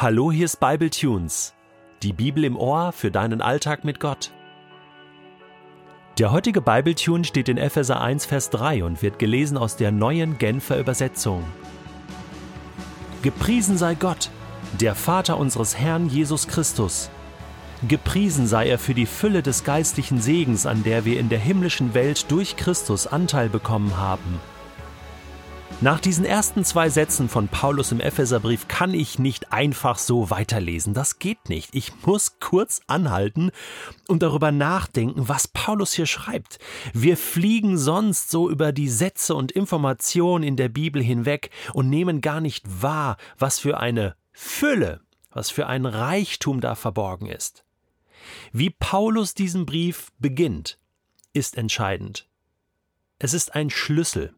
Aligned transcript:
Hallo, 0.00 0.30
hier 0.30 0.44
ist 0.44 0.60
Bible 0.60 0.90
Tunes, 0.90 1.54
die 2.04 2.12
Bibel 2.12 2.44
im 2.44 2.56
Ohr 2.56 2.92
für 2.92 3.10
deinen 3.10 3.42
Alltag 3.42 3.82
mit 3.82 3.98
Gott. 3.98 4.30
Der 6.20 6.30
heutige 6.30 6.60
Bible 6.60 6.94
Tune 6.94 7.24
steht 7.24 7.48
in 7.48 7.58
Epheser 7.58 8.00
1, 8.00 8.24
Vers 8.24 8.50
3 8.50 8.84
und 8.84 9.02
wird 9.02 9.18
gelesen 9.18 9.58
aus 9.58 9.74
der 9.74 9.90
neuen 9.90 10.38
Genfer 10.38 10.78
Übersetzung. 10.78 11.42
Gepriesen 13.22 13.76
sei 13.76 13.96
Gott, 13.96 14.30
der 14.80 14.94
Vater 14.94 15.36
unseres 15.36 15.76
Herrn 15.76 16.08
Jesus 16.08 16.46
Christus. 16.46 17.10
Gepriesen 17.88 18.46
sei 18.46 18.68
er 18.68 18.78
für 18.78 18.94
die 18.94 19.04
Fülle 19.04 19.42
des 19.42 19.64
geistlichen 19.64 20.20
Segens, 20.20 20.64
an 20.64 20.84
der 20.84 21.06
wir 21.06 21.18
in 21.18 21.28
der 21.28 21.40
himmlischen 21.40 21.92
Welt 21.94 22.30
durch 22.30 22.56
Christus 22.56 23.08
Anteil 23.08 23.48
bekommen 23.48 23.96
haben. 23.96 24.38
Nach 25.80 26.00
diesen 26.00 26.24
ersten 26.24 26.64
zwei 26.64 26.88
Sätzen 26.88 27.28
von 27.28 27.46
Paulus 27.46 27.92
im 27.92 28.00
Epheserbrief 28.00 28.66
kann 28.66 28.94
ich 28.94 29.20
nicht 29.20 29.52
einfach 29.52 29.98
so 29.98 30.28
weiterlesen. 30.28 30.92
Das 30.92 31.20
geht 31.20 31.48
nicht. 31.48 31.72
Ich 31.72 32.04
muss 32.04 32.40
kurz 32.40 32.80
anhalten 32.88 33.52
und 34.08 34.24
darüber 34.24 34.50
nachdenken, 34.50 35.28
was 35.28 35.46
Paulus 35.46 35.92
hier 35.92 36.06
schreibt. 36.06 36.58
Wir 36.94 37.16
fliegen 37.16 37.78
sonst 37.78 38.28
so 38.28 38.50
über 38.50 38.72
die 38.72 38.88
Sätze 38.88 39.36
und 39.36 39.52
Informationen 39.52 40.42
in 40.42 40.56
der 40.56 40.68
Bibel 40.68 41.00
hinweg 41.00 41.50
und 41.72 41.88
nehmen 41.88 42.22
gar 42.22 42.40
nicht 42.40 42.82
wahr, 42.82 43.16
was 43.38 43.60
für 43.60 43.78
eine 43.78 44.16
Fülle, 44.32 45.00
was 45.30 45.48
für 45.48 45.68
ein 45.68 45.86
Reichtum 45.86 46.60
da 46.60 46.74
verborgen 46.74 47.26
ist. 47.26 47.64
Wie 48.50 48.70
Paulus 48.70 49.32
diesen 49.32 49.64
Brief 49.64 50.08
beginnt, 50.18 50.80
ist 51.32 51.56
entscheidend. 51.56 52.27
Es 53.20 53.34
ist 53.34 53.56
ein 53.56 53.68
Schlüssel 53.68 54.32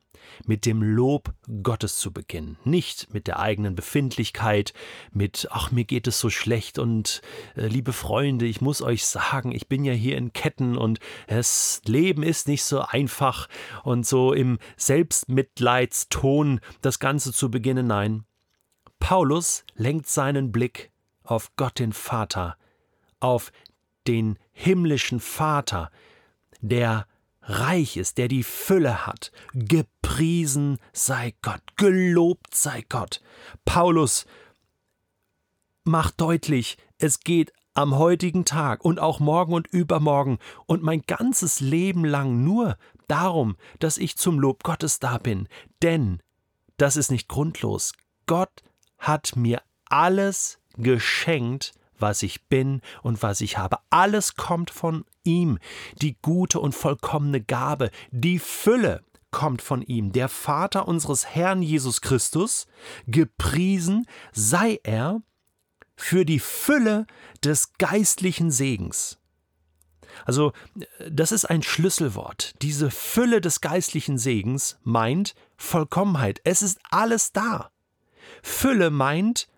mit 0.46 0.64
dem 0.64 0.82
Lob 0.82 1.34
Gottes 1.62 1.98
zu 1.98 2.12
beginnen, 2.12 2.56
nicht 2.64 3.12
mit 3.12 3.26
der 3.26 3.38
eigenen 3.38 3.74
Befindlichkeit, 3.74 4.72
mit 5.12 5.48
ach 5.50 5.70
mir 5.70 5.84
geht 5.84 6.06
es 6.06 6.18
so 6.18 6.30
schlecht 6.30 6.78
und 6.78 7.20
äh, 7.56 7.66
liebe 7.66 7.92
Freunde, 7.92 8.46
ich 8.46 8.62
muss 8.62 8.80
euch 8.80 9.04
sagen, 9.04 9.52
ich 9.52 9.68
bin 9.68 9.84
ja 9.84 9.92
hier 9.92 10.16
in 10.16 10.32
Ketten 10.32 10.78
und 10.78 10.98
das 11.26 11.82
Leben 11.84 12.22
ist 12.22 12.48
nicht 12.48 12.64
so 12.64 12.80
einfach 12.80 13.48
und 13.84 14.06
so 14.06 14.32
im 14.32 14.58
Selbstmitleidston 14.78 16.60
das 16.80 16.98
Ganze 16.98 17.34
zu 17.34 17.50
beginnen, 17.50 17.86
nein. 17.86 18.24
Paulus 18.98 19.64
lenkt 19.74 20.08
seinen 20.08 20.52
Blick 20.52 20.90
auf 21.22 21.54
Gott 21.56 21.78
den 21.78 21.92
Vater, 21.92 22.56
auf 23.18 23.52
den 24.06 24.38
himmlischen 24.52 25.20
Vater, 25.20 25.90
der 26.62 27.06
reich 27.50 27.96
ist, 27.96 28.18
der 28.18 28.28
die 28.28 28.42
Fülle 28.42 29.06
hat. 29.06 29.32
Gepriesen 29.52 30.78
sei 30.92 31.34
Gott, 31.42 31.62
gelobt 31.76 32.54
sei 32.54 32.84
Gott. 32.88 33.20
Paulus 33.64 34.26
macht 35.84 36.20
deutlich, 36.20 36.78
es 36.98 37.20
geht 37.20 37.52
am 37.74 37.96
heutigen 37.96 38.44
Tag 38.44 38.84
und 38.84 38.98
auch 38.98 39.20
morgen 39.20 39.54
und 39.54 39.66
übermorgen 39.68 40.38
und 40.66 40.82
mein 40.82 41.02
ganzes 41.02 41.60
Leben 41.60 42.04
lang 42.04 42.44
nur 42.44 42.76
darum, 43.08 43.56
dass 43.78 43.98
ich 43.98 44.16
zum 44.16 44.38
Lob 44.38 44.62
Gottes 44.62 44.98
da 44.98 45.18
bin. 45.18 45.48
Denn, 45.82 46.22
das 46.76 46.96
ist 46.96 47.10
nicht 47.10 47.28
grundlos, 47.28 47.92
Gott 48.26 48.62
hat 48.98 49.36
mir 49.36 49.62
alles 49.88 50.58
geschenkt, 50.76 51.72
was 52.00 52.22
ich 52.22 52.44
bin 52.44 52.80
und 53.02 53.22
was 53.22 53.40
ich 53.40 53.58
habe. 53.58 53.78
Alles 53.90 54.34
kommt 54.34 54.70
von 54.70 55.04
ihm. 55.24 55.58
Die 56.00 56.16
gute 56.20 56.60
und 56.60 56.74
vollkommene 56.74 57.40
Gabe, 57.40 57.90
die 58.10 58.38
Fülle 58.38 59.02
kommt 59.30 59.62
von 59.62 59.82
ihm. 59.82 60.12
Der 60.12 60.28
Vater 60.28 60.88
unseres 60.88 61.26
Herrn 61.26 61.62
Jesus 61.62 62.00
Christus, 62.00 62.66
gepriesen 63.06 64.06
sei 64.32 64.80
er 64.82 65.22
für 65.96 66.24
die 66.24 66.40
Fülle 66.40 67.06
des 67.44 67.74
geistlichen 67.74 68.50
Segens. 68.50 69.18
Also, 70.24 70.52
das 71.08 71.32
ist 71.32 71.44
ein 71.44 71.62
Schlüsselwort. 71.62 72.54
Diese 72.62 72.90
Fülle 72.90 73.40
des 73.40 73.60
geistlichen 73.60 74.18
Segens 74.18 74.78
meint 74.82 75.34
Vollkommenheit. 75.56 76.40
Es 76.44 76.62
ist 76.62 76.80
alles 76.90 77.32
da. 77.32 77.70
Fülle 78.42 78.90
meint 78.90 79.48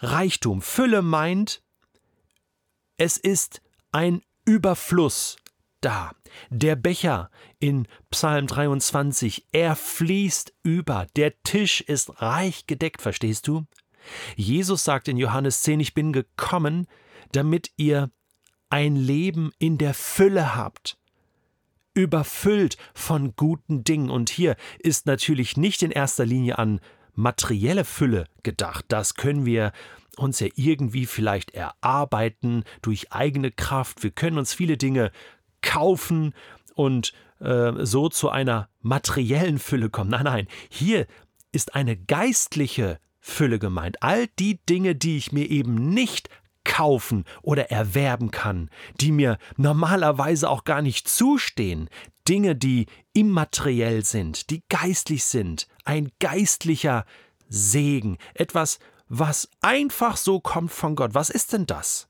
Reichtum. 0.00 0.62
Fülle 0.62 1.02
meint, 1.02 1.62
es 2.96 3.16
ist 3.16 3.62
ein 3.92 4.22
Überfluss 4.44 5.36
da. 5.80 6.12
Der 6.50 6.76
Becher 6.76 7.30
in 7.58 7.86
Psalm 8.10 8.46
23, 8.46 9.46
er 9.52 9.76
fließt 9.76 10.52
über. 10.62 11.06
Der 11.16 11.40
Tisch 11.42 11.80
ist 11.80 12.22
reich 12.22 12.66
gedeckt, 12.66 13.02
verstehst 13.02 13.48
du? 13.48 13.66
Jesus 14.36 14.84
sagt 14.84 15.08
in 15.08 15.16
Johannes 15.16 15.62
10, 15.62 15.80
ich 15.80 15.94
bin 15.94 16.12
gekommen, 16.12 16.86
damit 17.32 17.70
ihr 17.76 18.10
ein 18.68 18.96
Leben 18.96 19.52
in 19.58 19.78
der 19.78 19.94
Fülle 19.94 20.54
habt 20.54 21.00
überfüllt 21.94 22.76
von 22.94 23.34
guten 23.36 23.84
Dingen. 23.84 24.10
Und 24.10 24.30
hier 24.30 24.56
ist 24.78 25.06
natürlich 25.06 25.56
nicht 25.56 25.82
in 25.82 25.90
erster 25.90 26.24
Linie 26.24 26.58
an 26.58 26.80
materielle 27.20 27.84
Fülle 27.84 28.24
gedacht. 28.42 28.86
Das 28.88 29.14
können 29.14 29.46
wir 29.46 29.72
uns 30.16 30.40
ja 30.40 30.48
irgendwie 30.54 31.06
vielleicht 31.06 31.52
erarbeiten 31.52 32.64
durch 32.82 33.12
eigene 33.12 33.50
Kraft. 33.50 34.02
Wir 34.02 34.10
können 34.10 34.38
uns 34.38 34.52
viele 34.52 34.76
Dinge 34.76 35.12
kaufen 35.62 36.34
und 36.74 37.12
äh, 37.40 37.72
so 37.84 38.08
zu 38.08 38.30
einer 38.30 38.68
materiellen 38.80 39.58
Fülle 39.58 39.90
kommen. 39.90 40.10
Nein, 40.10 40.24
nein, 40.24 40.46
hier 40.68 41.06
ist 41.52 41.74
eine 41.74 41.96
geistliche 41.96 42.98
Fülle 43.20 43.58
gemeint. 43.58 44.02
All 44.02 44.26
die 44.38 44.60
Dinge, 44.66 44.94
die 44.94 45.16
ich 45.16 45.32
mir 45.32 45.50
eben 45.50 45.90
nicht 45.90 46.28
kaufen 46.64 47.24
oder 47.42 47.70
erwerben 47.70 48.30
kann, 48.30 48.70
die 49.00 49.12
mir 49.12 49.38
normalerweise 49.56 50.48
auch 50.48 50.64
gar 50.64 50.82
nicht 50.82 51.08
zustehen, 51.08 51.88
Dinge, 52.30 52.54
die 52.54 52.86
immateriell 53.12 54.04
sind, 54.04 54.50
die 54.50 54.62
geistlich 54.68 55.24
sind, 55.24 55.66
ein 55.84 56.12
geistlicher 56.20 57.04
Segen, 57.48 58.18
etwas, 58.34 58.78
was 59.08 59.50
einfach 59.60 60.16
so 60.16 60.38
kommt 60.38 60.70
von 60.70 60.94
Gott. 60.94 61.12
Was 61.12 61.28
ist 61.28 61.52
denn 61.52 61.66
das? 61.66 62.08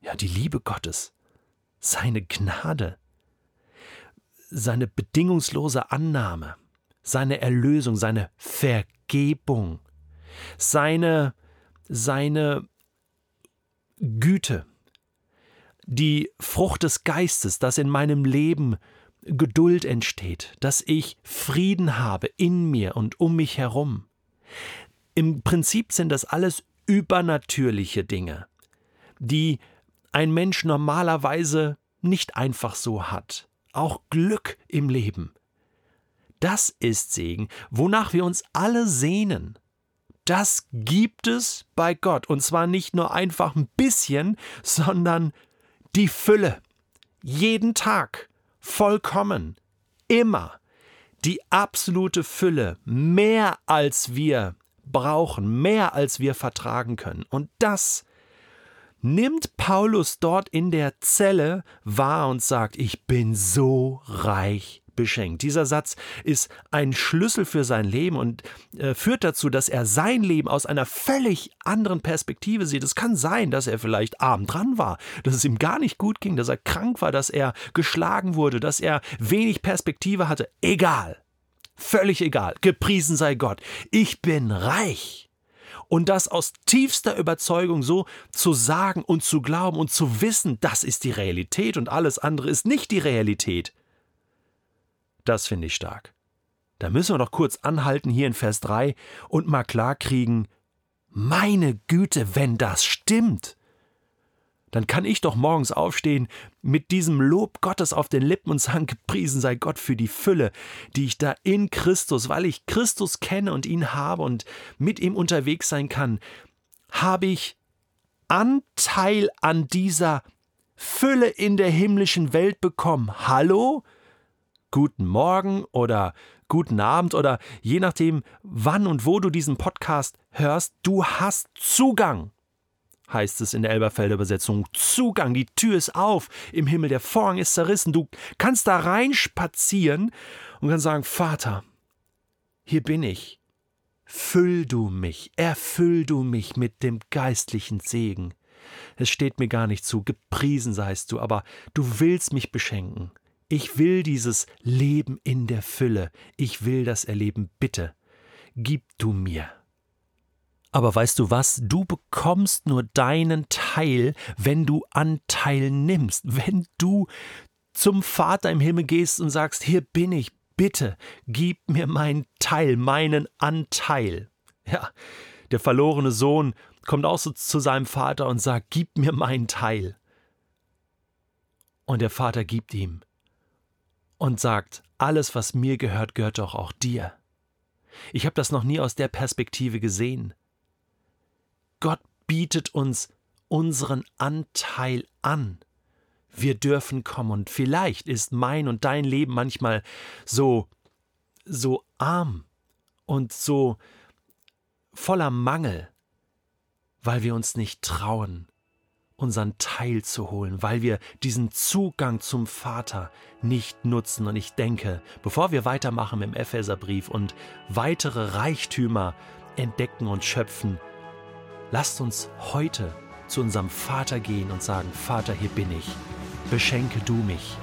Ja, 0.00 0.16
die 0.16 0.26
Liebe 0.26 0.60
Gottes, 0.60 1.12
seine 1.78 2.22
Gnade, 2.22 2.96
seine 4.48 4.86
bedingungslose 4.86 5.90
Annahme, 5.90 6.56
seine 7.02 7.42
Erlösung, 7.42 7.94
seine 7.94 8.30
Vergebung, 8.38 9.80
seine, 10.56 11.34
seine 11.90 12.66
Güte, 13.98 14.64
die 15.90 16.30
Frucht 16.38 16.82
des 16.82 17.04
Geistes, 17.04 17.58
dass 17.58 17.78
in 17.78 17.88
meinem 17.88 18.26
Leben 18.26 18.76
Geduld 19.22 19.86
entsteht, 19.86 20.54
dass 20.60 20.82
ich 20.86 21.16
Frieden 21.22 21.98
habe 21.98 22.28
in 22.36 22.70
mir 22.70 22.94
und 22.94 23.18
um 23.18 23.36
mich 23.36 23.56
herum. 23.56 24.04
Im 25.14 25.42
Prinzip 25.42 25.92
sind 25.92 26.10
das 26.10 26.26
alles 26.26 26.62
übernatürliche 26.86 28.04
Dinge, 28.04 28.46
die 29.18 29.58
ein 30.12 30.30
Mensch 30.30 30.64
normalerweise 30.64 31.78
nicht 32.02 32.36
einfach 32.36 32.74
so 32.74 33.04
hat. 33.04 33.48
Auch 33.72 34.02
Glück 34.10 34.58
im 34.68 34.90
Leben. 34.90 35.32
Das 36.38 36.74
ist 36.80 37.14
Segen, 37.14 37.48
wonach 37.70 38.12
wir 38.12 38.24
uns 38.24 38.42
alle 38.52 38.86
sehnen. 38.86 39.58
Das 40.26 40.68
gibt 40.72 41.26
es 41.26 41.64
bei 41.74 41.94
Gott. 41.94 42.26
Und 42.28 42.42
zwar 42.42 42.66
nicht 42.66 42.94
nur 42.94 43.12
einfach 43.12 43.56
ein 43.56 43.68
bisschen, 43.76 44.36
sondern 44.62 45.32
die 45.96 46.08
Fülle. 46.08 46.60
Jeden 47.22 47.74
Tag. 47.74 48.28
Vollkommen. 48.60 49.56
Immer. 50.08 50.60
Die 51.24 51.40
absolute 51.50 52.24
Fülle. 52.24 52.78
Mehr 52.84 53.58
als 53.66 54.14
wir 54.14 54.54
brauchen, 54.84 55.60
mehr 55.60 55.94
als 55.94 56.20
wir 56.20 56.34
vertragen 56.34 56.96
können. 56.96 57.24
Und 57.30 57.50
das 57.58 58.04
nimmt 59.00 59.56
Paulus 59.56 60.18
dort 60.18 60.48
in 60.48 60.70
der 60.70 61.00
Zelle 61.00 61.64
wahr 61.84 62.28
und 62.28 62.42
sagt, 62.42 62.76
ich 62.76 63.06
bin 63.06 63.34
so 63.34 64.02
reich 64.06 64.82
beschenkt. 64.98 65.42
Dieser 65.42 65.64
Satz 65.64 65.94
ist 66.24 66.50
ein 66.72 66.92
Schlüssel 66.92 67.44
für 67.44 67.62
sein 67.62 67.84
Leben 67.84 68.16
und 68.16 68.42
äh, 68.76 68.94
führt 68.94 69.22
dazu, 69.22 69.48
dass 69.48 69.68
er 69.68 69.86
sein 69.86 70.24
Leben 70.24 70.48
aus 70.48 70.66
einer 70.66 70.84
völlig 70.84 71.52
anderen 71.64 72.00
Perspektive 72.00 72.66
sieht. 72.66 72.82
Es 72.82 72.96
kann 72.96 73.14
sein, 73.14 73.52
dass 73.52 73.68
er 73.68 73.78
vielleicht 73.78 74.20
arm 74.20 74.46
dran 74.46 74.76
war, 74.76 74.98
dass 75.22 75.34
es 75.34 75.44
ihm 75.44 75.58
gar 75.58 75.78
nicht 75.78 75.98
gut 75.98 76.20
ging, 76.20 76.34
dass 76.34 76.48
er 76.48 76.56
krank 76.56 77.00
war, 77.00 77.12
dass 77.12 77.30
er 77.30 77.54
geschlagen 77.74 78.34
wurde, 78.34 78.58
dass 78.58 78.80
er 78.80 79.00
wenig 79.20 79.62
Perspektive 79.62 80.28
hatte. 80.28 80.48
Egal. 80.60 81.22
Völlig 81.76 82.20
egal. 82.20 82.56
Gepriesen 82.60 83.16
sei 83.16 83.36
Gott. 83.36 83.60
Ich 83.92 84.20
bin 84.20 84.50
reich 84.50 85.28
und 85.86 86.08
das 86.08 86.26
aus 86.26 86.52
tiefster 86.66 87.16
Überzeugung 87.16 87.84
so 87.84 88.06
zu 88.32 88.52
sagen 88.52 89.02
und 89.02 89.22
zu 89.22 89.40
glauben 89.40 89.78
und 89.78 89.92
zu 89.92 90.20
wissen, 90.20 90.58
das 90.60 90.82
ist 90.82 91.04
die 91.04 91.12
Realität 91.12 91.76
und 91.76 91.88
alles 91.88 92.18
andere 92.18 92.50
ist 92.50 92.66
nicht 92.66 92.90
die 92.90 92.98
Realität. 92.98 93.72
Das 95.24 95.46
finde 95.46 95.66
ich 95.66 95.74
stark. 95.74 96.14
Da 96.78 96.90
müssen 96.90 97.14
wir 97.14 97.18
doch 97.18 97.30
kurz 97.30 97.56
anhalten 97.62 98.10
hier 98.10 98.26
in 98.26 98.34
Vers 98.34 98.60
3 98.60 98.94
und 99.28 99.48
mal 99.48 99.64
klarkriegen, 99.64 100.48
Meine 101.10 101.80
Güte, 101.88 102.34
wenn 102.36 102.58
das 102.58 102.84
stimmt, 102.84 103.56
dann 104.70 104.86
kann 104.86 105.04
ich 105.04 105.20
doch 105.20 105.34
morgens 105.34 105.72
aufstehen 105.72 106.28
mit 106.62 106.90
diesem 106.90 107.20
Lob 107.20 107.60
Gottes 107.60 107.92
auf 107.92 108.08
den 108.08 108.22
Lippen 108.22 108.50
und 108.50 108.60
sagen, 108.60 108.86
gepriesen 108.86 109.40
sei 109.40 109.54
Gott 109.54 109.78
für 109.78 109.96
die 109.96 110.08
Fülle, 110.08 110.52
die 110.94 111.06
ich 111.06 111.18
da 111.18 111.34
in 111.42 111.70
Christus, 111.70 112.28
weil 112.28 112.44
ich 112.44 112.66
Christus 112.66 113.20
kenne 113.20 113.52
und 113.52 113.66
ihn 113.66 113.94
habe 113.94 114.22
und 114.22 114.44
mit 114.76 115.00
ihm 115.00 115.16
unterwegs 115.16 115.68
sein 115.68 115.88
kann, 115.88 116.20
habe 116.90 117.26
ich 117.26 117.56
Anteil 118.28 119.30
an 119.40 119.68
dieser 119.68 120.22
Fülle 120.76 121.28
in 121.28 121.56
der 121.56 121.70
himmlischen 121.70 122.32
Welt 122.32 122.60
bekommen. 122.60 123.26
Hallo? 123.26 123.82
Guten 124.70 125.06
Morgen 125.06 125.64
oder 125.72 126.12
guten 126.48 126.80
Abend 126.80 127.14
oder 127.14 127.38
je 127.62 127.80
nachdem, 127.80 128.22
wann 128.42 128.86
und 128.86 129.06
wo 129.06 129.20
du 129.20 129.30
diesen 129.30 129.56
Podcast 129.56 130.18
hörst, 130.30 130.74
du 130.82 131.04
hast 131.04 131.48
Zugang 131.54 132.32
heißt 133.12 133.40
es 133.40 133.54
in 133.54 133.62
der 133.62 133.70
Elberfelder 133.70 134.14
Übersetzung. 134.14 134.66
Zugang, 134.72 135.34
die 135.34 135.46
Tür 135.46 135.76
ist 135.76 135.94
auf 135.94 136.28
im 136.52 136.66
Himmel, 136.66 136.88
der 136.88 137.00
Vorhang 137.00 137.38
ist 137.38 137.54
zerrissen. 137.54 137.92
Du 137.92 138.08
kannst 138.36 138.66
da 138.66 138.78
reinspazieren 138.78 140.12
und 140.60 140.68
kannst 140.68 140.84
sagen: 140.84 141.04
Vater, 141.04 141.64
hier 142.64 142.82
bin 142.82 143.02
ich. 143.02 143.40
Füll 144.04 144.64
du 144.64 144.88
mich, 144.88 145.32
erfüll 145.36 146.06
du 146.06 146.22
mich 146.22 146.56
mit 146.56 146.82
dem 146.82 147.00
geistlichen 147.10 147.80
Segen. 147.80 148.32
Es 148.96 149.10
steht 149.10 149.38
mir 149.38 149.48
gar 149.48 149.66
nicht 149.66 149.84
zu, 149.84 150.02
gepriesen 150.02 150.72
seist 150.72 151.12
du, 151.12 151.20
aber 151.20 151.44
du 151.74 152.00
willst 152.00 152.32
mich 152.32 152.50
beschenken. 152.50 153.10
Ich 153.50 153.78
will 153.78 154.02
dieses 154.02 154.46
Leben 154.60 155.18
in 155.24 155.46
der 155.46 155.62
Fülle, 155.62 156.10
ich 156.36 156.66
will 156.66 156.84
das 156.84 157.06
erleben, 157.06 157.48
bitte, 157.58 157.94
gib 158.56 158.82
du 158.98 159.12
mir. 159.12 159.50
Aber 160.70 160.94
weißt 160.94 161.18
du 161.18 161.30
was? 161.30 161.62
Du 161.64 161.86
bekommst 161.86 162.66
nur 162.66 162.82
deinen 162.82 163.48
Teil, 163.48 164.12
wenn 164.36 164.66
du 164.66 164.84
Anteil 164.90 165.70
nimmst, 165.70 166.24
wenn 166.24 166.66
du 166.76 167.06
zum 167.72 168.02
Vater 168.02 168.50
im 168.50 168.60
Himmel 168.60 168.84
gehst 168.84 169.18
und 169.18 169.30
sagst, 169.30 169.62
hier 169.62 169.80
bin 169.80 170.12
ich, 170.12 170.30
bitte, 170.58 170.98
gib 171.26 171.70
mir 171.70 171.86
meinen 171.86 172.26
Teil, 172.40 172.76
meinen 172.76 173.28
Anteil. 173.38 174.30
Ja, 174.66 174.90
der 175.50 175.60
verlorene 175.60 176.12
Sohn 176.12 176.54
kommt 176.84 177.06
auch 177.06 177.18
so 177.18 177.30
zu 177.32 177.60
seinem 177.60 177.86
Vater 177.86 178.26
und 178.26 178.42
sagt, 178.42 178.66
gib 178.68 178.98
mir 178.98 179.12
meinen 179.12 179.48
Teil. 179.48 179.96
Und 181.86 182.02
der 182.02 182.10
Vater 182.10 182.44
gibt 182.44 182.74
ihm 182.74 183.00
und 184.18 184.40
sagt, 184.40 184.82
alles, 184.98 185.34
was 185.34 185.54
mir 185.54 185.78
gehört, 185.78 186.14
gehört 186.14 186.38
doch 186.38 186.54
auch 186.54 186.72
dir. 186.72 187.14
Ich 188.12 188.26
habe 188.26 188.34
das 188.34 188.52
noch 188.52 188.64
nie 188.64 188.80
aus 188.80 188.94
der 188.94 189.08
Perspektive 189.08 189.80
gesehen. 189.80 190.34
Gott 191.80 192.00
bietet 192.26 192.74
uns 192.74 193.08
unseren 193.48 194.04
Anteil 194.18 195.06
an. 195.22 195.58
Wir 196.30 196.54
dürfen 196.54 197.02
kommen 197.04 197.30
und 197.30 197.50
vielleicht 197.50 198.06
ist 198.08 198.32
mein 198.32 198.68
und 198.68 198.84
dein 198.84 199.04
Leben 199.04 199.32
manchmal 199.32 199.82
so 200.24 200.68
so 201.44 201.82
arm 201.96 202.44
und 203.06 203.32
so 203.32 203.78
voller 204.92 205.30
Mangel, 205.30 205.88
weil 207.02 207.22
wir 207.22 207.34
uns 207.34 207.56
nicht 207.56 207.80
trauen, 207.82 208.48
unseren 209.18 209.58
Teil 209.58 210.02
zu 210.02 210.30
holen, 210.30 210.62
weil 210.62 210.80
wir 210.80 210.98
diesen 211.22 211.50
Zugang 211.50 212.20
zum 212.20 212.46
Vater 212.46 213.10
nicht 213.42 213.84
nutzen. 213.84 214.26
Und 214.26 214.36
ich 214.36 214.52
denke, 214.52 215.02
bevor 215.22 215.52
wir 215.52 215.66
weitermachen 215.66 216.22
im 216.22 216.32
Epheserbrief 216.32 217.08
und 217.08 217.34
weitere 217.68 218.36
Reichtümer 218.36 219.14
entdecken 219.56 220.06
und 220.06 220.24
schöpfen, 220.24 220.80
Lasst 221.70 222.00
uns 222.00 222.30
heute 222.38 222.94
zu 223.26 223.42
unserem 223.42 223.68
Vater 223.68 224.20
gehen 224.20 224.50
und 224.50 224.62
sagen, 224.62 224.90
Vater, 224.90 225.34
hier 225.34 225.50
bin 225.50 225.70
ich, 225.70 225.86
beschenke 226.50 226.98
du 227.04 227.12
mich 227.12 227.58